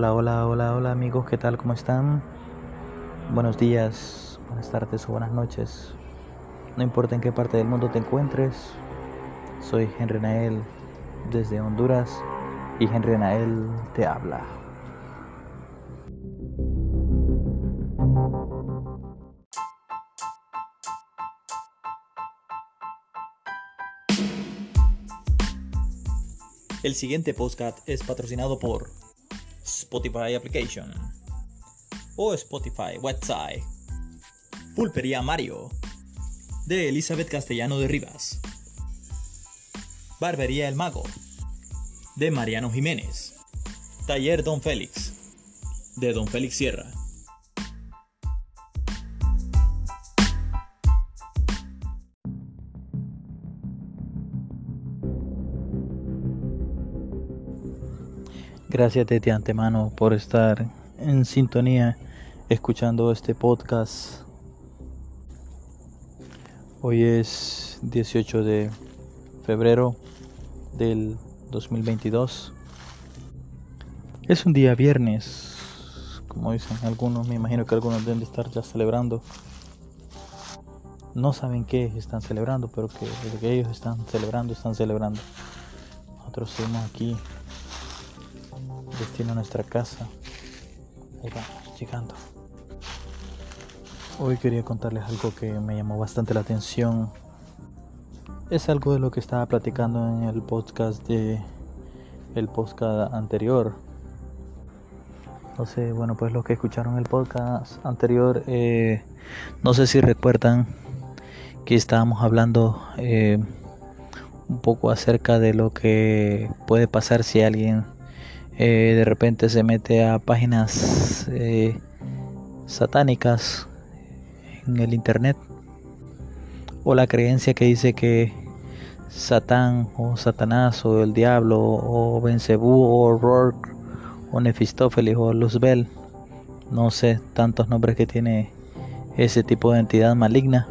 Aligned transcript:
Hola, 0.00 0.14
hola, 0.14 0.46
hola, 0.46 0.76
hola 0.76 0.92
amigos, 0.92 1.26
¿qué 1.28 1.36
tal? 1.36 1.58
¿Cómo 1.58 1.74
están? 1.74 2.22
Buenos 3.34 3.58
días, 3.58 4.40
buenas 4.48 4.70
tardes 4.70 5.06
o 5.06 5.12
buenas 5.12 5.30
noches. 5.30 5.92
No 6.78 6.82
importa 6.82 7.14
en 7.14 7.20
qué 7.20 7.32
parte 7.32 7.58
del 7.58 7.66
mundo 7.66 7.90
te 7.90 7.98
encuentres, 7.98 8.72
soy 9.60 9.90
Henry 9.98 10.18
Nael 10.18 10.62
desde 11.30 11.60
Honduras 11.60 12.18
y 12.78 12.86
Henry 12.86 13.18
Nael 13.18 13.68
te 13.94 14.06
habla. 14.06 14.42
El 26.82 26.94
siguiente 26.94 27.34
podcast 27.34 27.86
es 27.86 28.02
patrocinado 28.02 28.58
por 28.58 28.99
Spotify 29.70 30.34
Application 30.34 30.92
o 32.16 32.34
Spotify 32.34 32.98
Website. 33.00 33.62
Pulpería 34.74 35.22
Mario 35.22 35.70
de 36.66 36.88
Elizabeth 36.88 37.28
Castellano 37.28 37.78
de 37.78 37.88
Rivas. 37.88 38.40
Barbería 40.20 40.68
El 40.68 40.74
Mago 40.74 41.04
de 42.16 42.30
Mariano 42.30 42.70
Jiménez. 42.70 43.34
Taller 44.06 44.44
Don 44.44 44.60
Félix 44.60 45.12
de 45.96 46.12
Don 46.12 46.26
Félix 46.26 46.56
Sierra. 46.56 46.99
Gracias 58.72 59.04
de 59.04 59.32
antemano 59.32 59.90
por 59.96 60.12
estar 60.12 60.64
en 61.00 61.24
sintonía 61.24 61.98
escuchando 62.48 63.10
este 63.10 63.34
podcast. 63.34 64.22
Hoy 66.80 67.02
es 67.02 67.80
18 67.82 68.44
de 68.44 68.70
febrero 69.44 69.96
del 70.78 71.16
2022. 71.50 72.52
Es 74.28 74.46
un 74.46 74.52
día 74.52 74.76
viernes, 74.76 75.56
como 76.28 76.52
dicen 76.52 76.76
algunos, 76.84 77.26
me 77.26 77.34
imagino 77.34 77.66
que 77.66 77.74
algunos 77.74 78.04
deben 78.04 78.20
de 78.20 78.24
estar 78.24 78.48
ya 78.50 78.62
celebrando. 78.62 79.20
No 81.16 81.32
saben 81.32 81.64
qué 81.64 81.86
están 81.96 82.22
celebrando, 82.22 82.68
pero 82.68 82.86
que 82.86 83.08
que 83.40 83.52
ellos 83.52 83.68
están 83.68 84.06
celebrando, 84.06 84.52
están 84.52 84.76
celebrando. 84.76 85.20
Nosotros 86.18 86.50
seguimos 86.50 86.84
aquí 86.84 87.16
destino 89.00 89.32
a 89.32 89.34
nuestra 89.34 89.64
casa. 89.64 90.06
Ahí 91.22 91.30
vamos, 91.30 91.80
llegando. 91.80 92.14
Hoy 94.18 94.36
quería 94.36 94.62
contarles 94.62 95.04
algo 95.04 95.34
que 95.34 95.50
me 95.50 95.74
llamó 95.74 95.98
bastante 95.98 96.34
la 96.34 96.40
atención. 96.40 97.10
Es 98.50 98.68
algo 98.68 98.92
de 98.92 98.98
lo 98.98 99.10
que 99.10 99.18
estaba 99.18 99.46
platicando 99.46 100.06
en 100.06 100.24
el 100.24 100.42
podcast 100.42 101.06
de 101.08 101.40
el 102.34 102.48
podcast 102.48 103.14
anterior. 103.14 103.72
No 105.56 105.64
sé, 105.64 105.92
bueno, 105.92 106.14
pues 106.16 106.32
los 106.32 106.44
que 106.44 106.52
escucharon 106.52 106.98
el 106.98 107.04
podcast 107.04 107.84
anterior, 107.84 108.42
eh, 108.46 109.02
no 109.62 109.72
sé 109.72 109.86
si 109.86 110.00
recuerdan 110.00 110.66
que 111.64 111.74
estábamos 111.74 112.22
hablando 112.22 112.82
eh, 112.98 113.38
un 114.48 114.60
poco 114.60 114.90
acerca 114.90 115.38
de 115.38 115.54
lo 115.54 115.70
que 115.70 116.50
puede 116.66 116.88
pasar 116.88 117.24
si 117.24 117.40
alguien 117.40 117.84
eh, 118.62 118.92
de 118.94 119.06
repente 119.06 119.48
se 119.48 119.62
mete 119.62 120.04
a 120.04 120.18
páginas 120.18 121.26
eh, 121.30 121.78
satánicas 122.66 123.66
en 124.66 124.78
el 124.80 124.92
internet. 124.92 125.34
O 126.84 126.94
la 126.94 127.06
creencia 127.06 127.54
que 127.54 127.64
dice 127.64 127.94
que 127.94 128.34
Satán 129.08 129.88
o 129.96 130.18
Satanás 130.18 130.84
o 130.84 131.02
el 131.02 131.14
diablo 131.14 131.58
o 131.58 132.20
Bencebú 132.20 132.84
o 132.84 133.16
Rourke 133.16 133.70
o 134.30 134.40
Nefistófeles 134.40 135.16
o 135.16 135.32
Luzbel 135.32 135.88
no 136.70 136.90
sé 136.90 137.18
tantos 137.32 137.68
nombres 137.68 137.96
que 137.96 138.06
tiene 138.06 138.50
ese 139.16 139.42
tipo 139.42 139.72
de 139.72 139.80
entidad 139.80 140.14
maligna 140.14 140.68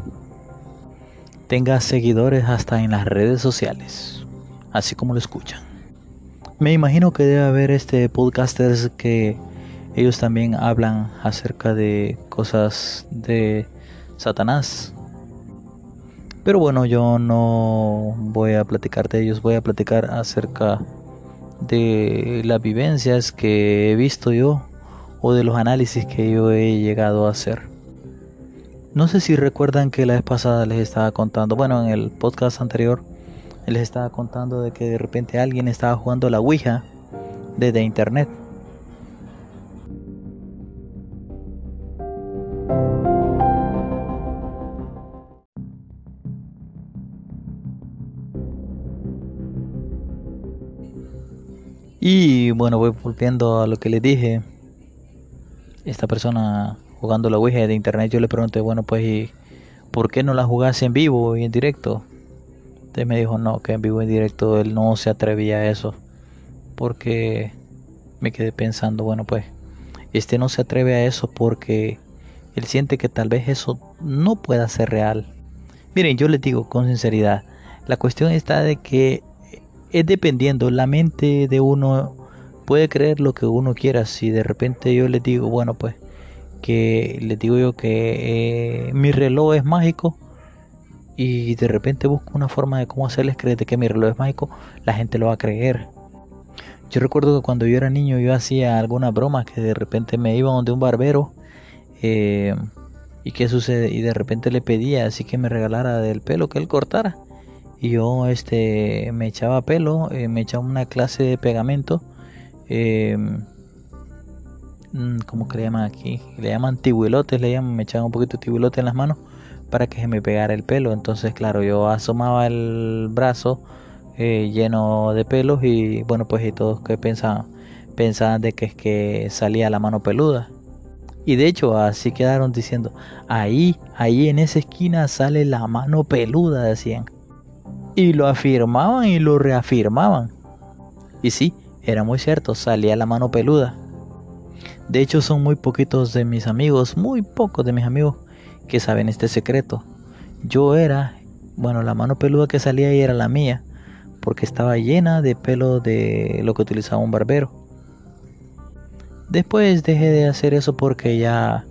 tenga 1.47 1.81
seguidores 1.81 2.45
hasta 2.45 2.81
en 2.81 2.91
las 2.91 3.05
redes 3.05 3.41
sociales 3.41 4.25
así 4.71 4.95
como 4.95 5.13
lo 5.13 5.19
escuchan 5.19 5.68
me 6.59 6.73
imagino 6.73 7.11
que 7.11 7.23
debe 7.23 7.41
haber 7.41 7.71
este 7.71 8.09
podcasters 8.09 8.91
que 8.97 9.37
ellos 9.95 10.19
también 10.19 10.55
hablan 10.55 11.09
acerca 11.23 11.73
de 11.73 12.17
cosas 12.27 13.07
de 13.11 13.65
Satanás. 14.17 14.93
Pero 16.43 16.59
bueno, 16.59 16.85
yo 16.85 17.17
no 17.17 18.13
voy 18.17 18.55
a 18.55 18.65
platicar 18.65 19.07
de 19.07 19.21
ellos, 19.23 19.41
voy 19.41 19.55
a 19.55 19.61
platicar 19.61 20.11
acerca 20.11 20.81
de 21.61 22.41
las 22.43 22.61
vivencias 22.61 23.31
que 23.31 23.91
he 23.91 23.95
visto 23.95 24.33
yo 24.33 24.61
o 25.21 25.33
de 25.33 25.45
los 25.45 25.55
análisis 25.55 26.05
que 26.05 26.29
yo 26.29 26.51
he 26.51 26.79
llegado 26.79 27.27
a 27.27 27.31
hacer. 27.31 27.61
No 28.93 29.07
sé 29.07 29.21
si 29.21 29.35
recuerdan 29.37 29.91
que 29.91 30.05
la 30.05 30.13
vez 30.13 30.23
pasada 30.23 30.65
les 30.65 30.79
estaba 30.79 31.11
contando, 31.11 31.55
bueno, 31.55 31.85
en 31.85 31.89
el 31.89 32.09
podcast 32.09 32.59
anterior 32.59 33.01
les 33.71 33.83
estaba 33.83 34.09
contando 34.09 34.61
de 34.61 34.71
que 34.71 34.89
de 34.89 34.97
repente 34.97 35.39
alguien 35.39 35.67
estaba 35.67 35.95
jugando 35.95 36.29
la 36.29 36.39
Ouija 36.39 36.83
desde 37.57 37.81
internet. 37.81 38.27
Y 52.01 52.51
bueno, 52.51 52.77
voy 52.77 52.91
volviendo 53.03 53.61
a 53.61 53.67
lo 53.67 53.75
que 53.77 53.89
les 53.89 54.01
dije. 54.01 54.41
Esta 55.85 56.07
persona 56.07 56.77
jugando 56.99 57.29
la 57.29 57.37
Ouija 57.37 57.67
de 57.67 57.73
internet, 57.73 58.11
yo 58.11 58.19
le 58.19 58.27
pregunté, 58.27 58.61
bueno, 58.61 58.83
pues, 58.83 59.29
¿por 59.91 60.09
qué 60.09 60.23
no 60.23 60.33
la 60.33 60.45
jugase 60.45 60.85
en 60.85 60.93
vivo 60.93 61.35
y 61.37 61.43
en 61.43 61.51
directo? 61.51 62.03
Usted 62.89 63.05
me 63.05 63.19
dijo 63.19 63.37
no, 63.37 63.59
que 63.59 63.73
en 63.73 63.83
vivo 63.83 64.01
y 64.01 64.05
en 64.05 64.09
directo 64.09 64.59
él 64.59 64.73
no 64.73 64.95
se 64.95 65.11
atrevía 65.11 65.57
a 65.57 65.69
eso. 65.69 65.93
Porque 66.75 67.53
me 68.19 68.31
quedé 68.31 68.51
pensando, 68.51 69.03
bueno 69.03 69.25
pues, 69.25 69.45
este 70.11 70.39
no 70.39 70.49
se 70.49 70.63
atreve 70.63 70.95
a 70.95 71.05
eso 71.05 71.29
porque 71.29 71.99
él 72.55 72.63
siente 72.63 72.97
que 72.97 73.07
tal 73.07 73.29
vez 73.29 73.47
eso 73.47 73.79
no 74.01 74.37
pueda 74.37 74.67
ser 74.67 74.89
real. 74.89 75.27
Miren, 75.93 76.17
yo 76.17 76.27
les 76.27 76.41
digo 76.41 76.67
con 76.67 76.87
sinceridad, 76.87 77.43
la 77.85 77.97
cuestión 77.97 78.31
está 78.31 78.63
de 78.63 78.77
que 78.77 79.21
es 79.91 80.05
dependiendo, 80.07 80.71
la 80.71 80.87
mente 80.87 81.47
de 81.47 81.61
uno 81.61 82.15
puede 82.65 82.89
creer 82.89 83.19
lo 83.19 83.33
que 83.33 83.45
uno 83.45 83.75
quiera. 83.75 84.05
Si 84.05 84.31
de 84.31 84.41
repente 84.41 84.95
yo 84.95 85.07
les 85.07 85.21
digo, 85.21 85.47
bueno 85.47 85.75
pues, 85.75 85.93
que 86.63 87.19
les 87.21 87.37
digo 87.37 87.59
yo 87.59 87.73
que 87.73 88.87
eh, 88.87 88.93
mi 88.93 89.11
reloj 89.11 89.53
es 89.53 89.63
mágico, 89.63 90.17
y 91.21 91.55
de 91.55 91.67
repente 91.67 92.07
busco 92.07 92.31
una 92.33 92.47
forma 92.47 92.79
de 92.79 92.87
cómo 92.87 93.05
hacerles 93.05 93.35
creer 93.35 93.57
que 93.57 93.75
mi 93.75 93.89
reloj 93.89 94.11
es 94.11 94.19
mágico, 94.19 94.49
la 94.85 94.93
gente 94.93 95.17
lo 95.17 95.25
va 95.25 95.33
a 95.33 95.37
creer. 95.37 95.87
Yo 96.89 97.01
recuerdo 97.01 97.37
que 97.37 97.45
cuando 97.45 97.67
yo 97.67 97.75
era 97.75 97.89
niño 97.89 98.19
yo 98.19 98.33
hacía 98.33 98.79
algunas 98.79 99.13
bromas 99.13 99.43
que 99.43 99.59
de 99.59 99.73
repente 99.73 100.17
me 100.17 100.37
iba 100.37 100.49
donde 100.49 100.71
un 100.71 100.79
barbero 100.79 101.33
eh, 102.01 102.55
y 103.25 103.33
qué 103.33 103.49
sucede 103.49 103.89
y 103.89 104.01
de 104.01 104.13
repente 104.13 104.49
le 104.49 104.61
pedía 104.61 105.05
así 105.07 105.25
que 105.25 105.37
me 105.37 105.49
regalara 105.49 105.97
del 105.97 106.21
pelo 106.21 106.47
que 106.47 106.57
él 106.57 106.69
cortara 106.69 107.17
y 107.81 107.89
yo 107.89 108.25
este 108.27 109.11
me 109.11 109.27
echaba 109.27 109.61
pelo, 109.61 110.09
eh, 110.11 110.29
me 110.29 110.39
echaba 110.39 110.63
una 110.63 110.85
clase 110.85 111.23
de 111.23 111.37
pegamento, 111.37 112.01
eh, 112.69 113.17
mm, 114.93 115.19
¿cómo 115.25 115.49
que 115.49 115.57
le 115.57 115.63
llaman 115.63 115.83
aquí? 115.83 116.21
Le 116.37 116.47
llaman 116.47 116.77
tibulotes, 116.77 117.41
le 117.41 117.51
llaman, 117.51 117.75
me 117.75 117.83
echaban 117.83 118.05
un 118.05 118.11
poquito 118.13 118.37
de 118.37 118.41
tibulote 118.41 118.79
en 118.79 118.85
las 118.85 118.95
manos 118.95 119.17
para 119.69 119.87
que 119.87 120.01
se 120.01 120.07
me 120.07 120.21
pegara 120.21 120.53
el 120.53 120.63
pelo. 120.63 120.91
Entonces, 120.91 121.33
claro, 121.33 121.63
yo 121.63 121.87
asomaba 121.87 122.47
el 122.47 123.07
brazo 123.11 123.61
eh, 124.17 124.51
lleno 124.53 125.13
de 125.13 125.25
pelos 125.25 125.63
y 125.63 126.03
bueno, 126.03 126.27
pues 126.27 126.45
y 126.45 126.51
todos 126.51 126.81
que 126.81 126.97
pensaban, 126.97 127.45
pensaban 127.95 128.41
de 128.41 128.53
que 128.53 128.65
es 128.65 128.75
que 128.75 129.27
salía 129.29 129.69
la 129.69 129.79
mano 129.79 130.01
peluda. 130.01 130.49
Y 131.25 131.35
de 131.35 131.47
hecho 131.47 131.77
así 131.77 132.11
quedaron 132.11 132.51
diciendo, 132.51 132.91
ahí, 133.27 133.75
ahí 133.95 134.29
en 134.29 134.39
esa 134.39 134.59
esquina 134.59 135.07
sale 135.07 135.45
la 135.45 135.67
mano 135.67 136.03
peluda, 136.03 136.63
decían. 136.63 137.05
Y 137.95 138.13
lo 138.13 138.27
afirmaban 138.27 139.05
y 139.05 139.19
lo 139.19 139.37
reafirmaban. 139.37 140.31
Y 141.21 141.31
sí, 141.31 141.53
era 141.83 142.03
muy 142.03 142.19
cierto, 142.19 142.55
salía 142.55 142.95
la 142.95 143.05
mano 143.05 143.29
peluda. 143.31 143.75
De 144.87 145.01
hecho 145.01 145.21
son 145.21 145.43
muy 145.43 145.55
poquitos 145.55 146.13
de 146.13 146.25
mis 146.25 146.47
amigos, 146.47 146.97
muy 146.97 147.21
pocos 147.21 147.65
de 147.65 147.73
mis 147.73 147.85
amigos 147.85 148.15
que 148.69 148.79
saben 148.79 149.09
este 149.09 149.27
secreto. 149.27 149.83
Yo 150.43 150.75
era, 150.75 151.17
bueno, 151.57 151.83
la 151.83 151.93
mano 151.93 152.17
peluda 152.17 152.47
que 152.47 152.59
salía 152.59 152.87
ahí 152.87 153.01
era 153.01 153.13
la 153.13 153.27
mía, 153.27 153.63
porque 154.21 154.45
estaba 154.45 154.77
llena 154.77 155.21
de 155.21 155.35
pelo 155.35 155.81
de 155.81 156.39
lo 156.43 156.53
que 156.53 156.61
utilizaba 156.61 157.01
un 157.01 157.11
barbero. 157.11 157.51
Después 159.29 159.83
dejé 159.83 160.09
de 160.09 160.27
hacer 160.27 160.53
eso 160.53 160.77
porque 160.77 161.17
ya 161.17 161.65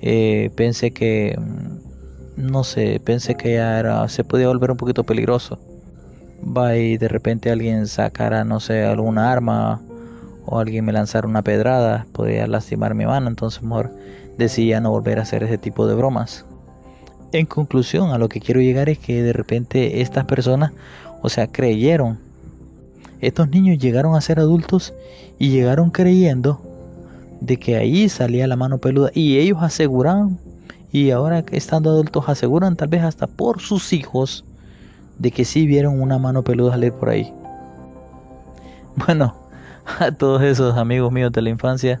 eh, 0.00 0.50
pensé 0.56 0.90
que, 0.90 1.38
mm, 1.38 2.50
no 2.50 2.64
sé, 2.64 3.00
pensé 3.04 3.34
que 3.34 3.54
ya 3.54 3.78
era, 3.78 4.08
se 4.08 4.24
podía 4.24 4.48
volver 4.48 4.70
un 4.70 4.76
poquito 4.76 5.04
peligroso. 5.04 5.60
Va 6.42 6.76
y 6.76 6.96
de 6.96 7.08
repente 7.08 7.50
alguien 7.50 7.86
sacara, 7.86 8.44
no 8.44 8.60
sé, 8.60 8.84
alguna 8.84 9.30
arma 9.30 9.80
o 10.46 10.58
alguien 10.58 10.84
me 10.84 10.92
lanzara 10.92 11.28
una 11.28 11.42
pedrada, 11.42 12.06
podría 12.12 12.46
lastimar 12.46 12.94
mi 12.94 13.06
mano, 13.06 13.28
entonces 13.28 13.62
mejor 13.62 13.92
decidí 14.38 14.72
no 14.80 14.90
volver 14.90 15.18
a 15.18 15.22
hacer 15.22 15.42
ese 15.42 15.58
tipo 15.58 15.86
de 15.86 15.94
bromas. 15.94 16.46
En 17.32 17.44
conclusión, 17.44 18.10
a 18.10 18.18
lo 18.18 18.28
que 18.28 18.40
quiero 18.40 18.60
llegar 18.60 18.88
es 18.88 18.98
que 18.98 19.22
de 19.22 19.32
repente 19.34 20.00
estas 20.00 20.24
personas, 20.24 20.72
o 21.20 21.28
sea, 21.28 21.48
creyeron. 21.48 22.18
Estos 23.20 23.50
niños 23.50 23.78
llegaron 23.78 24.14
a 24.14 24.20
ser 24.20 24.38
adultos 24.38 24.94
y 25.38 25.50
llegaron 25.50 25.90
creyendo 25.90 26.62
de 27.40 27.58
que 27.58 27.76
ahí 27.76 28.08
salía 28.08 28.46
la 28.46 28.56
mano 28.56 28.78
peluda 28.78 29.10
y 29.12 29.38
ellos 29.38 29.58
aseguraban 29.60 30.38
y 30.90 31.10
ahora 31.10 31.44
estando 31.52 31.90
adultos 31.90 32.28
aseguran 32.28 32.76
tal 32.76 32.88
vez 32.88 33.02
hasta 33.02 33.26
por 33.26 33.60
sus 33.60 33.92
hijos 33.92 34.44
de 35.18 35.30
que 35.30 35.44
sí 35.44 35.66
vieron 35.66 36.00
una 36.00 36.18
mano 36.18 36.42
peluda 36.42 36.72
salir 36.72 36.92
por 36.92 37.10
ahí. 37.10 37.32
Bueno, 39.06 39.34
a 39.98 40.12
todos 40.12 40.42
esos 40.42 40.76
amigos 40.76 41.12
míos 41.12 41.32
de 41.32 41.42
la 41.42 41.50
infancia 41.50 42.00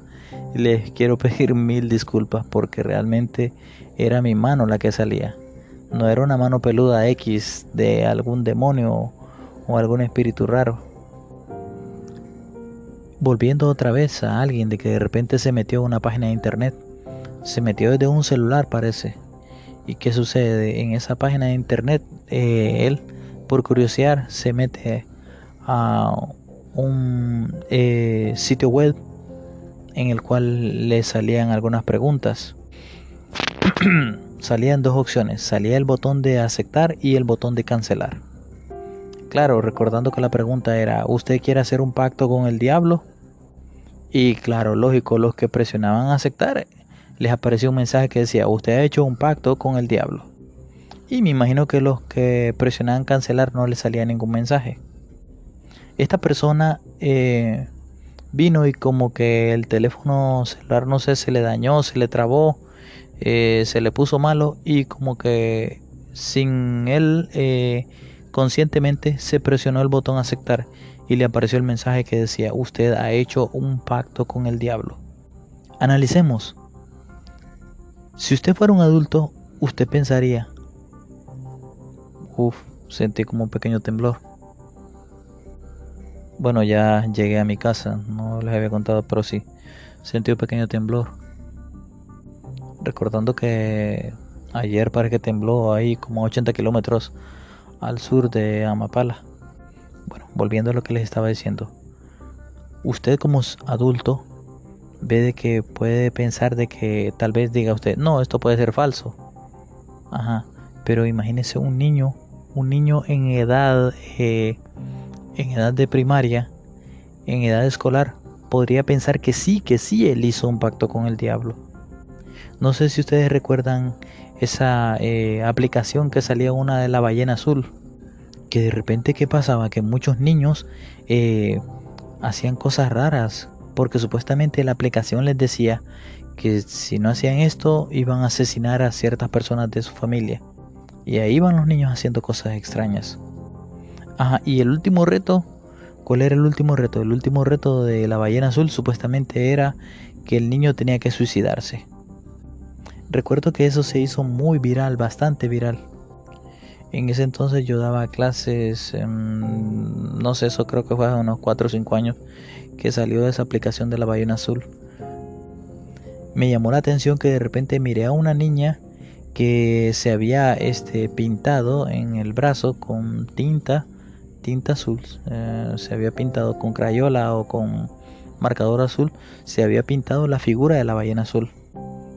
les 0.54 0.90
quiero 0.92 1.16
pedir 1.18 1.54
mil 1.54 1.88
disculpas 1.88 2.46
porque 2.46 2.82
realmente 2.82 3.52
era 3.96 4.22
mi 4.22 4.34
mano 4.34 4.66
la 4.66 4.78
que 4.78 4.92
salía. 4.92 5.34
No 5.92 6.08
era 6.08 6.22
una 6.22 6.36
mano 6.36 6.60
peluda 6.60 7.08
X 7.08 7.66
de 7.72 8.06
algún 8.06 8.44
demonio 8.44 9.12
o 9.66 9.78
algún 9.78 10.00
espíritu 10.00 10.46
raro. 10.46 10.78
Volviendo 13.20 13.68
otra 13.68 13.90
vez 13.90 14.22
a 14.22 14.40
alguien 14.40 14.68
de 14.68 14.78
que 14.78 14.90
de 14.90 14.98
repente 14.98 15.38
se 15.38 15.50
metió 15.50 15.80
a 15.80 15.84
una 15.84 16.00
página 16.00 16.26
de 16.26 16.32
internet. 16.32 16.74
Se 17.42 17.60
metió 17.60 17.90
desde 17.90 18.06
un 18.06 18.22
celular 18.22 18.68
parece. 18.68 19.16
¿Y 19.86 19.94
qué 19.94 20.12
sucede? 20.12 20.80
En 20.80 20.92
esa 20.92 21.16
página 21.16 21.46
de 21.46 21.54
internet, 21.54 22.02
eh, 22.28 22.86
él, 22.86 23.00
por 23.48 23.62
curiosidad, 23.62 24.28
se 24.28 24.52
mete 24.52 25.06
a 25.66 26.14
un 26.74 27.54
eh, 27.70 28.34
sitio 28.36 28.68
web 28.68 28.94
en 29.98 30.10
el 30.10 30.22
cual 30.22 30.88
le 30.88 31.02
salían 31.02 31.50
algunas 31.50 31.82
preguntas. 31.82 32.54
Salían 34.38 34.82
dos 34.82 34.96
opciones, 34.96 35.42
salía 35.42 35.76
el 35.76 35.84
botón 35.84 36.22
de 36.22 36.38
aceptar 36.38 36.96
y 37.00 37.16
el 37.16 37.24
botón 37.24 37.56
de 37.56 37.64
cancelar. 37.64 38.18
Claro, 39.28 39.60
recordando 39.60 40.12
que 40.12 40.20
la 40.20 40.30
pregunta 40.30 40.78
era, 40.78 41.04
¿usted 41.04 41.40
quiere 41.40 41.58
hacer 41.58 41.80
un 41.80 41.92
pacto 41.92 42.28
con 42.28 42.46
el 42.46 42.60
diablo? 42.60 43.02
Y 44.12 44.36
claro, 44.36 44.76
lógico, 44.76 45.18
los 45.18 45.34
que 45.34 45.48
presionaban 45.48 46.12
aceptar, 46.12 46.68
les 47.18 47.32
apareció 47.32 47.70
un 47.70 47.76
mensaje 47.76 48.08
que 48.08 48.20
decía, 48.20 48.46
usted 48.46 48.78
ha 48.78 48.84
hecho 48.84 49.04
un 49.04 49.16
pacto 49.16 49.56
con 49.56 49.76
el 49.76 49.88
diablo. 49.88 50.24
Y 51.08 51.22
me 51.22 51.30
imagino 51.30 51.66
que 51.66 51.80
los 51.80 52.02
que 52.02 52.54
presionaban 52.56 53.02
cancelar 53.02 53.52
no 53.52 53.66
les 53.66 53.80
salía 53.80 54.04
ningún 54.04 54.30
mensaje. 54.30 54.78
Esta 55.96 56.18
persona 56.18 56.80
eh, 57.00 57.66
vino 58.32 58.66
y 58.66 58.72
como 58.72 59.12
que 59.12 59.52
el 59.52 59.66
teléfono 59.66 60.44
celular, 60.46 60.86
no 60.86 60.98
sé, 60.98 61.16
se 61.16 61.30
le 61.30 61.40
dañó, 61.40 61.82
se 61.82 61.98
le 61.98 62.08
trabó, 62.08 62.58
eh, 63.20 63.64
se 63.66 63.80
le 63.80 63.92
puso 63.92 64.18
malo 64.18 64.56
y 64.64 64.84
como 64.84 65.16
que 65.16 65.82
sin 66.12 66.88
él 66.88 67.28
eh, 67.32 67.86
conscientemente 68.30 69.18
se 69.18 69.40
presionó 69.40 69.80
el 69.80 69.88
botón 69.88 70.18
aceptar 70.18 70.66
y 71.08 71.16
le 71.16 71.24
apareció 71.24 71.56
el 71.56 71.64
mensaje 71.64 72.04
que 72.04 72.20
decía, 72.20 72.52
usted 72.52 72.92
ha 72.92 73.10
hecho 73.12 73.48
un 73.52 73.80
pacto 73.80 74.26
con 74.26 74.46
el 74.46 74.58
diablo. 74.58 74.98
Analicemos. 75.80 76.54
Si 78.16 78.34
usted 78.34 78.54
fuera 78.54 78.72
un 78.72 78.80
adulto, 78.80 79.32
usted 79.60 79.88
pensaría, 79.88 80.48
uff, 82.36 82.56
sentí 82.88 83.24
como 83.24 83.44
un 83.44 83.50
pequeño 83.50 83.80
temblor. 83.80 84.27
Bueno, 86.38 86.62
ya 86.62 87.04
llegué 87.12 87.40
a 87.40 87.44
mi 87.44 87.56
casa, 87.56 87.98
no 88.06 88.40
les 88.40 88.54
había 88.54 88.70
contado, 88.70 89.02
pero 89.02 89.24
sí, 89.24 89.42
sentí 90.02 90.30
un 90.30 90.38
pequeño 90.38 90.68
temblor. 90.68 91.08
Recordando 92.80 93.34
que 93.34 94.12
ayer 94.52 94.92
parece 94.92 95.10
que 95.10 95.18
tembló 95.18 95.72
ahí 95.72 95.96
como 95.96 96.22
80 96.22 96.52
kilómetros 96.52 97.12
al 97.80 97.98
sur 97.98 98.30
de 98.30 98.64
Amapala. 98.64 99.22
Bueno, 100.06 100.26
volviendo 100.34 100.70
a 100.70 100.74
lo 100.74 100.82
que 100.82 100.94
les 100.94 101.02
estaba 101.02 101.26
diciendo. 101.26 101.72
Usted 102.84 103.18
como 103.18 103.40
adulto 103.66 104.24
ve 105.00 105.20
de 105.20 105.32
que 105.32 105.64
puede 105.64 106.12
pensar 106.12 106.54
de 106.54 106.68
que 106.68 107.12
tal 107.16 107.32
vez 107.32 107.52
diga 107.52 107.74
usted, 107.74 107.96
no, 107.96 108.20
esto 108.20 108.38
puede 108.38 108.56
ser 108.56 108.72
falso. 108.72 109.14
Ajá, 110.12 110.44
pero 110.84 111.04
imagínese 111.04 111.58
un 111.58 111.78
niño, 111.78 112.14
un 112.54 112.68
niño 112.68 113.02
en 113.06 113.30
edad, 113.32 113.92
eh, 114.18 114.56
en 115.38 115.52
edad 115.52 115.72
de 115.72 115.86
primaria, 115.86 116.50
en 117.26 117.44
edad 117.44 117.64
escolar, 117.64 118.14
podría 118.50 118.82
pensar 118.82 119.20
que 119.20 119.32
sí, 119.32 119.60
que 119.60 119.78
sí 119.78 120.08
él 120.08 120.24
hizo 120.24 120.48
un 120.48 120.58
pacto 120.58 120.88
con 120.88 121.06
el 121.06 121.16
diablo. 121.16 121.54
No 122.60 122.72
sé 122.72 122.88
si 122.88 123.00
ustedes 123.00 123.30
recuerdan 123.30 123.94
esa 124.40 124.96
eh, 124.98 125.42
aplicación 125.44 126.10
que 126.10 126.22
salía 126.22 126.52
una 126.52 126.80
de 126.80 126.88
la 126.88 127.00
ballena 127.00 127.34
azul 127.34 127.72
que 128.50 128.62
de 128.62 128.70
repente 128.70 129.14
qué 129.14 129.28
pasaba 129.28 129.70
que 129.70 129.82
muchos 129.82 130.20
niños 130.20 130.66
eh, 131.06 131.60
hacían 132.20 132.56
cosas 132.56 132.90
raras 132.90 133.48
porque 133.74 133.98
supuestamente 133.98 134.64
la 134.64 134.72
aplicación 134.72 135.24
les 135.24 135.36
decía 135.36 135.82
que 136.36 136.62
si 136.62 136.98
no 136.98 137.10
hacían 137.10 137.38
esto 137.38 137.88
iban 137.92 138.22
a 138.22 138.26
asesinar 138.26 138.82
a 138.82 138.90
ciertas 138.90 139.28
personas 139.28 139.70
de 139.70 139.82
su 139.82 139.92
familia. 139.92 140.40
Y 141.04 141.18
ahí 141.18 141.36
iban 141.36 141.56
los 141.56 141.66
niños 141.66 141.92
haciendo 141.92 142.22
cosas 142.22 142.54
extrañas 142.54 143.18
Ajá, 144.18 144.42
y 144.44 144.60
el 144.60 144.70
último 144.70 145.04
reto 145.04 145.44
¿cuál 146.04 146.22
era 146.22 146.34
el 146.34 146.42
último 146.42 146.76
reto? 146.76 147.02
el 147.02 147.12
último 147.12 147.44
reto 147.44 147.84
de 147.84 148.06
la 148.08 148.18
ballena 148.18 148.48
azul 148.48 148.70
supuestamente 148.70 149.52
era 149.52 149.74
que 150.24 150.36
el 150.36 150.50
niño 150.50 150.74
tenía 150.74 150.98
que 150.98 151.10
suicidarse 151.10 151.86
recuerdo 153.10 153.52
que 153.52 153.66
eso 153.66 153.82
se 153.82 154.00
hizo 154.00 154.24
muy 154.24 154.58
viral 154.58 154.96
bastante 154.96 155.48
viral 155.48 155.78
en 156.90 157.10
ese 157.10 157.22
entonces 157.22 157.66
yo 157.66 157.78
daba 157.78 158.06
clases, 158.08 158.94
no 159.06 160.34
sé, 160.34 160.46
eso 160.46 160.66
creo 160.66 160.86
que 160.86 160.96
fue 160.96 161.06
hace 161.06 161.20
unos 161.20 161.38
4 161.38 161.66
o 161.66 161.68
5 161.68 161.96
años 161.96 162.16
que 162.78 162.92
salió 162.92 163.22
de 163.22 163.30
esa 163.30 163.42
aplicación 163.42 163.90
de 163.90 163.98
la 163.98 164.06
ballena 164.06 164.34
azul. 164.34 164.64
Me 166.34 166.48
llamó 166.48 166.70
la 166.70 166.78
atención 166.78 167.18
que 167.18 167.28
de 167.28 167.38
repente 167.38 167.78
miré 167.78 168.06
a 168.06 168.12
una 168.12 168.32
niña 168.32 168.80
que 169.34 169.90
se 169.92 170.12
había 170.12 170.54
este, 170.54 171.08
pintado 171.08 171.88
en 171.88 172.16
el 172.16 172.32
brazo 172.32 172.74
con 172.74 173.26
tinta, 173.26 173.86
tinta 174.48 174.72
azul, 174.72 175.02
eh, 175.30 175.74
se 175.76 175.92
había 175.92 176.10
pintado 176.10 176.58
con 176.58 176.72
crayola 176.72 177.34
o 177.34 177.46
con 177.46 177.90
marcador 178.40 178.80
azul, 178.80 179.12
se 179.44 179.62
había 179.62 179.82
pintado 179.82 180.26
la 180.26 180.38
figura 180.38 180.76
de 180.76 180.84
la 180.84 180.94
ballena 180.94 181.22
azul. 181.22 181.50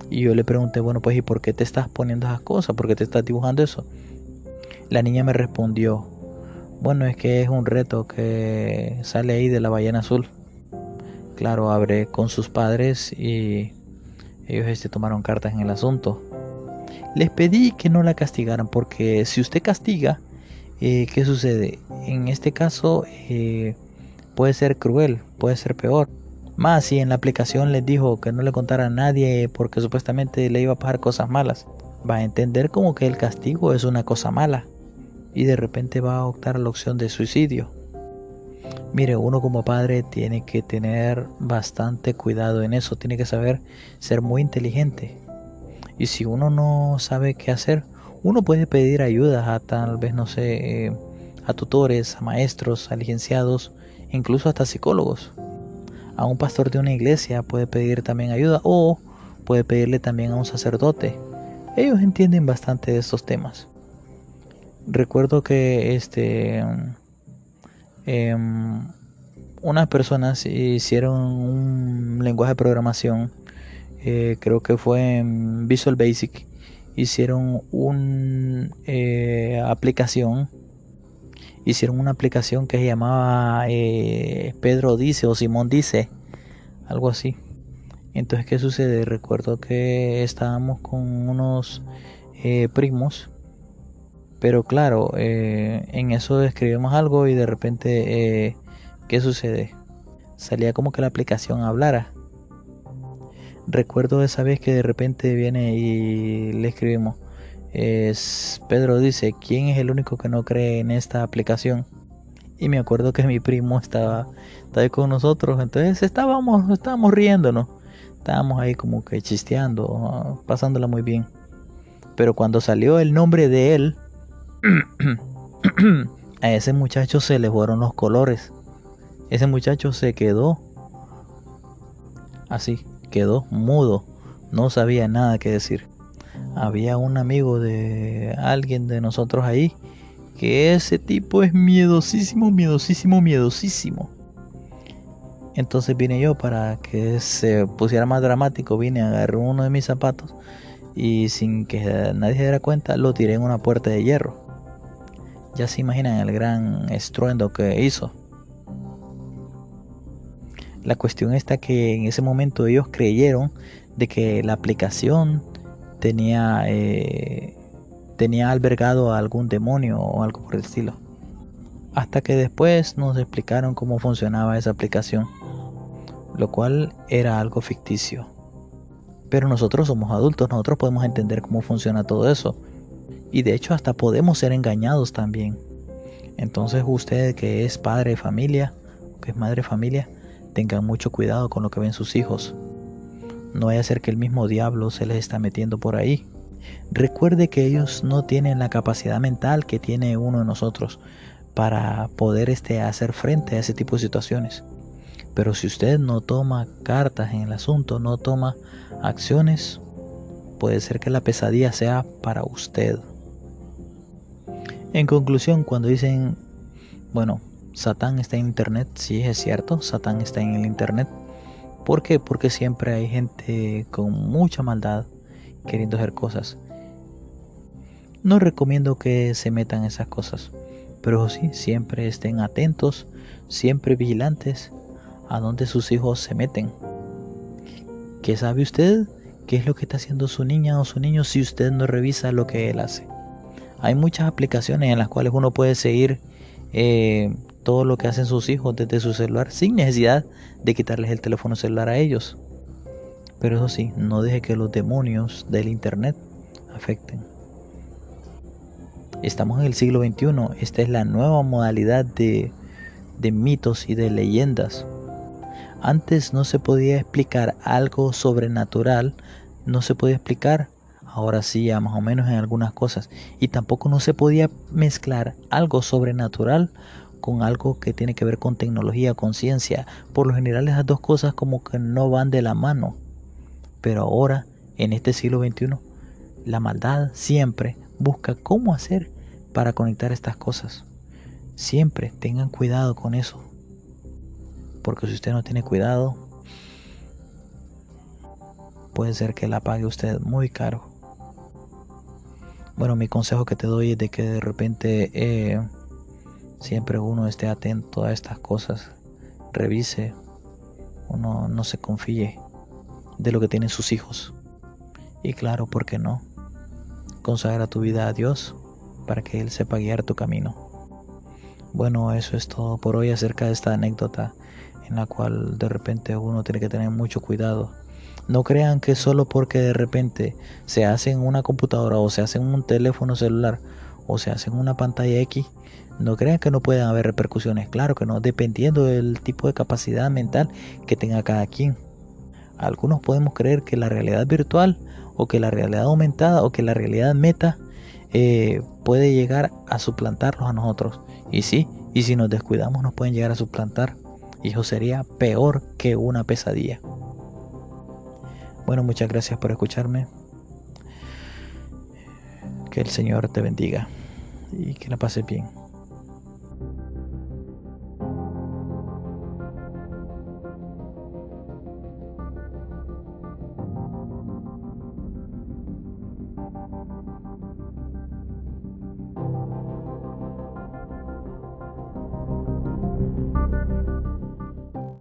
Y 0.09 0.21
yo 0.21 0.33
le 0.33 0.45
pregunté, 0.45 0.79
bueno, 0.79 1.01
pues 1.01 1.17
¿y 1.17 1.21
por 1.21 1.41
qué 1.41 1.51
te 1.51 1.65
estás 1.65 1.89
poniendo 1.89 2.27
esas 2.27 2.39
cosas? 2.39 2.73
¿Por 2.77 2.87
qué 2.87 2.95
te 2.95 3.03
estás 3.03 3.25
dibujando 3.25 3.63
eso? 3.63 3.85
La 4.89 5.01
niña 5.01 5.25
me 5.25 5.33
respondió, 5.33 6.07
bueno, 6.79 7.05
es 7.05 7.17
que 7.17 7.41
es 7.41 7.49
un 7.49 7.65
reto 7.65 8.07
que 8.07 9.01
sale 9.03 9.33
ahí 9.33 9.49
de 9.49 9.59
la 9.59 9.67
ballena 9.67 9.99
azul. 9.99 10.29
Claro, 11.35 11.69
abre 11.69 12.05
con 12.05 12.29
sus 12.29 12.47
padres 12.47 13.11
y 13.11 13.73
ellos 14.47 14.67
este, 14.67 14.87
tomaron 14.87 15.21
cartas 15.21 15.51
en 15.51 15.59
el 15.59 15.69
asunto. 15.69 16.21
Les 17.13 17.29
pedí 17.29 17.73
que 17.73 17.89
no 17.89 18.03
la 18.03 18.13
castigaran 18.13 18.69
porque 18.69 19.25
si 19.25 19.41
usted 19.41 19.61
castiga, 19.61 20.21
eh, 20.81 21.05
¿qué 21.13 21.25
sucede? 21.25 21.79
En 22.07 22.27
este 22.27 22.51
caso 22.51 23.05
eh, 23.07 23.75
puede 24.35 24.53
ser 24.53 24.77
cruel, 24.77 25.19
puede 25.37 25.55
ser 25.55 25.75
peor. 25.75 26.09
Más 26.55 26.85
si 26.85 26.99
en 26.99 27.09
la 27.09 27.15
aplicación 27.15 27.71
les 27.71 27.85
dijo 27.85 28.19
que 28.19 28.31
no 28.31 28.41
le 28.41 28.51
contara 28.51 28.87
a 28.87 28.89
nadie 28.89 29.47
porque 29.47 29.79
supuestamente 29.79 30.49
le 30.49 30.61
iba 30.61 30.73
a 30.73 30.79
pasar 30.79 30.99
cosas 30.99 31.29
malas, 31.29 31.67
va 32.09 32.15
a 32.15 32.23
entender 32.23 32.69
como 32.71 32.95
que 32.95 33.07
el 33.07 33.15
castigo 33.15 33.73
es 33.73 33.83
una 33.83 34.03
cosa 34.03 34.31
mala 34.31 34.65
y 35.33 35.45
de 35.45 35.55
repente 35.55 36.01
va 36.01 36.17
a 36.17 36.25
optar 36.25 36.55
a 36.55 36.59
la 36.59 36.69
opción 36.69 36.97
de 36.97 37.09
suicidio. 37.09 37.69
Mire, 38.93 39.15
uno 39.15 39.39
como 39.39 39.63
padre 39.63 40.03
tiene 40.03 40.43
que 40.45 40.61
tener 40.61 41.25
bastante 41.39 42.13
cuidado 42.13 42.63
en 42.63 42.73
eso, 42.73 42.95
tiene 42.95 43.17
que 43.17 43.25
saber 43.25 43.61
ser 43.99 44.21
muy 44.21 44.41
inteligente. 44.41 45.17
Y 45.97 46.07
si 46.07 46.25
uno 46.25 46.49
no 46.49 46.97
sabe 46.99 47.35
qué 47.35 47.51
hacer, 47.51 47.83
uno 48.23 48.41
puede 48.41 48.67
pedir 48.67 49.01
ayuda 49.01 49.53
a 49.53 49.59
tal 49.59 49.97
vez, 49.97 50.13
no 50.13 50.27
sé, 50.27 50.85
eh, 50.85 50.93
a 51.45 51.53
tutores, 51.53 52.15
a 52.15 52.21
maestros, 52.21 52.91
a 52.91 52.95
licenciados, 52.95 53.71
incluso 54.11 54.49
hasta 54.49 54.65
psicólogos. 54.65 55.31
A 56.17 56.25
un 56.25 56.37
pastor 56.37 56.69
de 56.69 56.79
una 56.79 56.93
iglesia 56.93 57.41
puede 57.41 57.67
pedir 57.67 58.03
también 58.03 58.31
ayuda 58.31 58.61
o 58.63 58.99
puede 59.45 59.63
pedirle 59.63 59.99
también 59.99 60.31
a 60.31 60.35
un 60.35 60.45
sacerdote. 60.45 61.17
Ellos 61.77 62.01
entienden 62.01 62.45
bastante 62.45 62.91
de 62.91 62.99
estos 62.99 63.25
temas 63.25 63.67
recuerdo 64.87 65.43
que 65.43 65.95
este 65.95 66.63
em, 68.05 68.87
unas 69.61 69.87
personas 69.87 70.45
hicieron 70.45 71.21
un 71.21 72.19
lenguaje 72.23 72.51
de 72.51 72.55
programación, 72.55 73.31
eh, 74.03 74.37
creo 74.39 74.61
que 74.61 74.77
fue 74.77 75.17
en 75.17 75.67
Visual 75.67 75.95
Basic, 75.95 76.47
hicieron 76.95 77.61
una 77.71 78.69
eh, 78.85 79.61
aplicación, 79.65 80.49
hicieron 81.65 81.99
una 81.99 82.11
aplicación 82.11 82.67
que 82.67 82.77
se 82.77 82.85
llamaba 82.85 83.65
eh, 83.69 84.53
Pedro 84.61 84.97
Dice 84.97 85.27
o 85.27 85.35
Simón 85.35 85.69
Dice, 85.69 86.09
algo 86.87 87.09
así. 87.09 87.35
Entonces, 88.13 88.45
¿qué 88.45 88.59
sucede? 88.59 89.05
Recuerdo 89.05 89.57
que 89.59 90.23
estábamos 90.23 90.81
con 90.81 91.29
unos 91.29 91.81
primos 92.73 93.29
pero 94.39 94.63
claro, 94.63 95.11
en 95.15 96.11
eso 96.11 96.41
escribimos 96.41 96.95
algo 96.95 97.27
y 97.27 97.35
de 97.35 97.45
repente 97.45 98.55
¿Qué 99.11 99.19
sucede? 99.19 99.75
Salía 100.37 100.71
como 100.71 100.93
que 100.93 101.01
la 101.01 101.07
aplicación 101.07 101.63
hablara. 101.63 102.13
Recuerdo 103.67 104.23
esa 104.23 104.43
vez 104.43 104.59
que 104.59 104.73
de 104.73 104.81
repente 104.81 105.33
viene 105.35 105.75
y 105.75 106.53
le 106.53 106.67
escribimos. 106.67 107.17
Es, 107.73 108.61
Pedro 108.67 108.99
dice, 108.99 109.33
¿quién 109.39 109.69
es 109.69 109.77
el 109.77 109.91
único 109.91 110.17
que 110.17 110.29
no 110.29 110.43
cree 110.43 110.79
en 110.79 110.91
esta 110.91 111.23
aplicación? 111.23 111.85
Y 112.57 112.69
me 112.69 112.77
acuerdo 112.77 113.13
que 113.13 113.23
mi 113.23 113.39
primo 113.39 113.79
estaba, 113.79 114.27
ahí 114.75 114.89
con 114.89 115.09
nosotros, 115.09 115.59
entonces 115.61 116.03
estábamos, 116.03 116.69
estábamos 116.69 117.11
riéndonos, 117.11 117.67
estábamos 118.17 118.61
ahí 118.61 118.75
como 118.75 119.03
que 119.03 119.21
chisteando, 119.21 120.43
pasándola 120.45 120.87
muy 120.87 121.01
bien. 121.01 121.25
Pero 122.15 122.33
cuando 122.33 122.61
salió 122.61 122.99
el 122.99 123.13
nombre 123.13 123.47
de 123.47 123.75
él, 123.75 123.95
a 126.41 126.51
ese 126.51 126.73
muchacho 126.73 127.19
se 127.19 127.39
le 127.39 127.49
fueron 127.49 127.79
los 127.79 127.93
colores. 127.93 128.51
Ese 129.29 129.47
muchacho 129.47 129.93
se 129.93 130.13
quedó 130.13 130.59
así, 132.49 132.85
quedó 133.11 133.45
mudo, 133.51 134.03
no 134.51 134.71
sabía 134.71 135.07
nada 135.07 135.37
que 135.37 135.51
decir. 135.51 135.85
Había 136.55 136.97
un 136.97 137.17
amigo 137.17 137.59
de 137.59 138.35
alguien 138.39 138.87
de 138.87 139.01
nosotros 139.01 139.45
ahí 139.45 139.73
que 140.37 140.73
ese 140.73 140.97
tipo 140.97 141.43
es 141.43 141.53
miedosísimo, 141.53 142.49
miedosísimo, 142.49 143.21
miedosísimo. 143.21 144.09
Entonces 145.53 145.95
vine 145.95 146.19
yo 146.19 146.35
para 146.35 146.77
que 146.77 147.19
se 147.19 147.67
pusiera 147.67 148.05
más 148.05 148.21
dramático, 148.21 148.77
vine, 148.77 149.01
agarré 149.01 149.37
uno 149.37 149.63
de 149.63 149.69
mis 149.69 149.85
zapatos 149.85 150.33
y 150.95 151.29
sin 151.29 151.65
que 151.65 152.11
nadie 152.15 152.35
se 152.35 152.41
diera 152.41 152.59
cuenta 152.59 152.97
lo 152.97 153.13
tiré 153.13 153.33
en 153.33 153.41
una 153.41 153.59
puerta 153.59 153.89
de 153.89 154.03
hierro. 154.03 154.41
Ya 155.55 155.67
se 155.67 155.81
imaginan 155.81 156.19
el 156.19 156.31
gran 156.31 156.89
estruendo 156.91 157.51
que 157.51 157.83
hizo. 157.83 158.11
La 160.91 160.97
cuestión 160.97 161.33
está 161.33 161.55
que 161.55 161.95
en 161.95 162.05
ese 162.05 162.21
momento 162.21 162.67
ellos 162.67 162.89
creyeron 162.91 163.53
de 163.95 164.09
que 164.09 164.43
la 164.43 164.51
aplicación 164.51 165.41
tenía, 166.01 166.65
eh, 166.67 167.55
tenía 168.17 168.51
albergado 168.51 169.13
a 169.13 169.17
algún 169.17 169.47
demonio 169.47 170.01
o 170.01 170.21
algo 170.21 170.41
por 170.41 170.55
el 170.55 170.61
estilo. 170.63 170.95
Hasta 171.95 172.19
que 172.19 172.35
después 172.35 172.97
nos 172.97 173.17
explicaron 173.17 173.73
cómo 173.73 173.99
funcionaba 173.99 174.57
esa 174.57 174.71
aplicación, 174.71 175.29
lo 176.35 176.51
cual 176.51 176.91
era 177.07 177.39
algo 177.39 177.61
ficticio. 177.61 178.27
Pero 179.29 179.47
nosotros 179.47 179.87
somos 179.87 180.11
adultos, 180.11 180.49
nosotros 180.49 180.77
podemos 180.77 181.05
entender 181.05 181.41
cómo 181.41 181.61
funciona 181.61 182.03
todo 182.03 182.29
eso. 182.29 182.57
Y 183.31 183.43
de 183.43 183.53
hecho 183.53 183.73
hasta 183.73 183.93
podemos 183.93 184.39
ser 184.39 184.51
engañados 184.51 185.13
también. 185.13 185.57
Entonces 186.35 186.83
usted 186.85 187.33
que 187.33 187.63
es 187.63 187.77
padre 187.77 188.09
de 188.09 188.17
familia, 188.17 188.73
que 189.21 189.31
es 189.31 189.37
madre 189.37 189.55
de 189.55 189.63
familia, 189.63 190.09
Tengan 190.53 190.85
mucho 190.85 191.11
cuidado 191.11 191.49
con 191.49 191.63
lo 191.63 191.69
que 191.69 191.79
ven 191.79 191.93
sus 191.93 192.15
hijos. 192.15 192.55
No 193.53 193.67
vaya 193.67 193.79
a 193.79 193.83
ser 193.83 194.01
que 194.01 194.11
el 194.11 194.17
mismo 194.17 194.47
diablo 194.47 194.91
se 194.91 195.05
les 195.05 195.17
está 195.17 195.39
metiendo 195.39 195.77
por 195.77 195.95
ahí. 195.95 196.25
Recuerde 196.91 197.49
que 197.49 197.65
ellos 197.65 198.03
no 198.03 198.23
tienen 198.23 198.59
la 198.59 198.69
capacidad 198.69 199.19
mental 199.19 199.65
que 199.65 199.79
tiene 199.79 200.17
uno 200.17 200.39
de 200.39 200.45
nosotros 200.45 200.99
para 201.53 202.09
poder 202.15 202.49
este, 202.49 202.81
hacer 202.81 203.13
frente 203.13 203.55
a 203.55 203.59
ese 203.59 203.73
tipo 203.73 203.95
de 203.95 204.01
situaciones. 204.01 204.63
Pero 205.33 205.53
si 205.53 205.67
usted 205.67 205.99
no 205.99 206.21
toma 206.21 206.67
cartas 206.83 207.33
en 207.33 207.41
el 207.41 207.53
asunto, 207.53 207.99
no 207.99 208.17
toma 208.17 208.55
acciones, 209.01 209.79
puede 210.59 210.79
ser 210.81 210.99
que 210.99 211.09
la 211.09 211.21
pesadilla 211.21 211.71
sea 211.71 212.05
para 212.21 212.43
usted. 212.43 212.99
En 214.93 215.07
conclusión, 215.07 215.63
cuando 215.63 215.87
dicen, 215.87 216.35
bueno, 217.13 217.39
Satán 217.73 218.19
está 218.19 218.37
en 218.37 218.47
internet, 218.47 218.87
sí 218.95 219.21
es 219.21 219.37
cierto, 219.37 219.81
Satán 219.81 220.21
está 220.21 220.41
en 220.41 220.55
el 220.55 220.65
internet. 220.65 221.07
¿Por 221.85 222.03
qué? 222.03 222.19
Porque 222.19 222.49
siempre 222.49 222.93
hay 222.93 223.07
gente 223.07 223.85
con 223.91 224.11
mucha 224.11 224.61
maldad 224.61 225.05
queriendo 225.67 225.97
hacer 225.97 226.13
cosas. 226.13 226.57
No 228.23 228.39
recomiendo 228.39 228.95
que 228.95 229.33
se 229.33 229.49
metan 229.49 229.83
esas 229.85 230.07
cosas, 230.07 230.51
pero 231.01 231.27
sí, 231.29 231.49
siempre 231.53 232.07
estén 232.07 232.39
atentos, 232.39 233.07
siempre 233.47 233.95
vigilantes 233.95 234.71
a 235.29 235.39
donde 235.39 235.65
sus 235.65 235.91
hijos 235.91 236.19
se 236.19 236.35
meten. 236.35 236.69
¿Qué 238.21 238.37
sabe 238.37 238.61
usted? 238.61 239.07
¿Qué 239.47 239.55
es 239.55 239.65
lo 239.65 239.73
que 239.73 239.85
está 239.85 239.97
haciendo 239.97 240.27
su 240.27 240.45
niña 240.45 240.79
o 240.79 240.85
su 240.85 240.99
niño 240.99 241.23
si 241.23 241.41
usted 241.41 241.71
no 241.71 241.87
revisa 241.87 242.31
lo 242.31 242.45
que 242.45 242.69
él 242.69 242.79
hace? 242.79 243.07
Hay 243.79 243.95
muchas 243.95 244.27
aplicaciones 244.27 244.91
en 244.91 244.99
las 244.99 245.07
cuales 245.07 245.33
uno 245.33 245.51
puede 245.51 245.73
seguir 245.73 246.19
eh, 246.73 247.33
todo 247.63 247.85
lo 247.85 247.97
que 247.97 248.07
hacen 248.07 248.25
sus 248.25 248.49
hijos 248.49 248.75
desde 248.75 248.99
su 248.99 249.13
celular 249.13 249.51
sin 249.51 249.75
necesidad 249.75 250.25
de 250.63 250.73
quitarles 250.73 251.11
el 251.11 251.21
teléfono 251.21 251.55
celular 251.55 251.89
a 251.89 251.97
ellos. 251.97 252.37
Pero 253.39 253.57
eso 253.57 253.69
sí, 253.69 253.91
no 253.97 254.21
deje 254.21 254.41
que 254.41 254.55
los 254.55 254.71
demonios 254.71 255.45
del 255.49 255.67
Internet 255.67 256.15
afecten. 256.75 257.23
Estamos 259.23 259.59
en 259.59 259.67
el 259.67 259.73
siglo 259.73 260.01
XXI, 260.01 260.59
esta 260.59 260.81
es 260.81 260.89
la 260.89 261.05
nueva 261.05 261.43
modalidad 261.43 262.05
de, 262.05 262.51
de 263.19 263.31
mitos 263.31 263.87
y 263.87 263.95
de 263.95 264.09
leyendas. 264.09 264.85
Antes 265.81 266.33
no 266.33 266.43
se 266.43 266.59
podía 266.59 266.97
explicar 266.97 267.55
algo 267.63 268.13
sobrenatural, 268.13 269.15
no 269.65 269.81
se 269.81 269.95
podía 269.95 270.15
explicar, 270.15 270.69
ahora 271.05 271.41
sí 271.41 271.65
ya 271.65 271.79
más 271.79 271.95
o 271.95 272.01
menos 272.01 272.27
en 272.29 272.35
algunas 272.35 272.73
cosas. 272.73 273.09
Y 273.39 273.49
tampoco 273.49 273.89
no 273.89 273.99
se 273.99 274.13
podía 274.13 274.49
mezclar 274.71 275.35
algo 275.49 275.81
sobrenatural 275.81 276.71
con 277.21 277.43
algo 277.43 277.79
que 277.79 277.93
tiene 277.93 278.15
que 278.15 278.25
ver 278.25 278.37
con 278.37 278.55
tecnología, 278.55 279.13
con 279.13 279.33
ciencia. 279.33 279.87
Por 280.11 280.27
lo 280.27 280.33
general 280.33 280.67
esas 280.67 280.85
dos 280.85 280.99
cosas 280.99 281.33
como 281.33 281.63
que 281.63 281.79
no 281.79 282.09
van 282.09 282.31
de 282.31 282.41
la 282.41 282.53
mano. 282.53 282.97
Pero 283.79 284.01
ahora, 284.01 284.45
en 284.77 284.91
este 284.91 285.13
siglo 285.13 285.39
XXI, 285.39 285.77
la 286.45 286.59
maldad 286.59 287.11
siempre 287.13 287.77
busca 287.99 288.35
cómo 288.35 288.73
hacer 288.73 289.11
para 289.53 289.73
conectar 289.73 290.11
estas 290.11 290.35
cosas. 290.35 290.83
Siempre 291.55 292.11
tengan 292.19 292.49
cuidado 292.49 292.95
con 292.95 293.13
eso. 293.13 293.41
Porque 294.81 295.07
si 295.07 295.13
usted 295.13 295.31
no 295.31 295.43
tiene 295.43 295.63
cuidado, 295.63 296.15
puede 298.93 299.13
ser 299.13 299.33
que 299.33 299.47
la 299.47 299.61
pague 299.61 299.85
usted 299.85 300.19
muy 300.19 300.49
caro. 300.49 300.89
Bueno, 302.75 302.95
mi 302.95 303.07
consejo 303.07 303.45
que 303.45 303.55
te 303.55 303.67
doy 303.67 303.91
es 303.91 303.97
de 303.97 304.09
que 304.09 304.23
de 304.23 304.39
repente 304.39 305.11
eh, 305.13 305.61
siempre 306.61 306.99
uno 306.99 307.27
esté 307.27 307.49
atento 307.49 308.05
a 308.05 308.13
estas 308.13 308.39
cosas, 308.39 308.91
revise, 309.51 310.13
uno 311.09 311.49
no 311.49 311.65
se 311.65 311.77
confíe 311.77 312.39
de 313.17 313.31
lo 313.33 313.41
que 313.41 313.49
tienen 313.49 313.69
sus 313.69 313.91
hijos. 313.91 314.33
Y 315.23 315.33
claro, 315.33 315.67
¿por 315.67 315.85
qué 315.85 315.99
no? 315.99 316.21
Consagra 317.21 317.67
tu 317.67 317.81
vida 317.81 318.07
a 318.07 318.13
Dios 318.13 318.55
para 319.05 319.21
que 319.21 319.41
Él 319.41 319.49
sepa 319.49 319.77
guiar 319.77 320.03
tu 320.03 320.15
camino. 320.15 320.55
Bueno, 321.73 322.13
eso 322.13 322.37
es 322.37 322.47
todo 322.47 322.77
por 322.77 322.95
hoy 322.95 323.11
acerca 323.11 323.45
de 323.45 323.51
esta 323.51 323.73
anécdota 323.73 324.33
en 324.87 324.95
la 324.95 325.05
cual 325.05 325.57
de 325.57 325.69
repente 325.69 326.15
uno 326.17 326.43
tiene 326.43 326.59
que 326.59 326.69
tener 326.69 326.89
mucho 326.89 327.21
cuidado. 327.21 327.71
No 328.27 328.43
crean 328.43 328.79
que 328.79 328.95
solo 328.95 329.25
porque 329.25 329.59
de 329.59 329.73
repente 329.73 330.35
se 330.65 330.85
hace 330.85 331.15
una 331.15 331.43
computadora 331.43 331.97
o 331.97 332.09
se 332.09 332.21
hace 332.21 332.39
un 332.39 332.63
teléfono 332.63 333.15
celular 333.15 333.59
o 334.07 334.17
se 334.17 334.31
hace 334.31 334.49
una 334.49 334.75
pantalla 334.75 335.19
X, 335.21 335.45
no 336.01 336.17
crean 336.17 336.39
que 336.39 336.51
no 336.51 336.61
pueden 336.61 336.83
haber 336.83 337.05
repercusiones, 337.05 337.69
claro 337.69 337.95
que 337.95 338.05
no, 338.05 338.19
dependiendo 338.19 338.85
del 338.85 339.19
tipo 339.21 339.47
de 339.47 339.53
capacidad 339.53 340.09
mental 340.09 340.49
que 340.87 340.95
tenga 340.95 341.23
cada 341.23 341.47
quien. 341.47 341.77
Algunos 342.57 343.01
podemos 343.01 343.33
creer 343.33 343.63
que 343.63 343.77
la 343.77 343.89
realidad 343.89 344.27
virtual 344.27 344.77
o 345.15 345.27
que 345.27 345.39
la 345.39 345.51
realidad 345.51 345.83
aumentada 345.83 346.43
o 346.43 346.51
que 346.51 346.61
la 346.61 346.73
realidad 346.73 347.13
meta 347.15 347.57
eh, 348.13 348.61
puede 348.83 349.13
llegar 349.13 349.51
a 349.67 349.79
suplantarlos 349.79 350.49
a 350.49 350.53
nosotros. 350.53 350.99
Y 351.31 351.43
sí, 351.43 351.67
y 351.93 352.03
si 352.03 352.15
nos 352.15 352.29
descuidamos 352.29 352.83
nos 352.83 352.93
pueden 352.93 353.13
llegar 353.13 353.31
a 353.31 353.35
suplantar. 353.35 353.95
Y 354.43 354.49
eso 354.49 354.63
sería 354.63 355.03
peor 355.19 355.61
que 355.77 355.95
una 355.95 356.23
pesadilla. 356.23 356.79
Bueno, 358.65 358.83
muchas 358.83 359.09
gracias 359.09 359.39
por 359.39 359.51
escucharme. 359.51 360.07
Que 362.69 362.81
el 362.81 362.87
Señor 362.87 363.29
te 363.29 363.41
bendiga 363.41 363.87
y 364.51 364.73
que 364.73 364.89
la 364.89 364.97
pases 364.97 365.25
bien. 365.25 365.60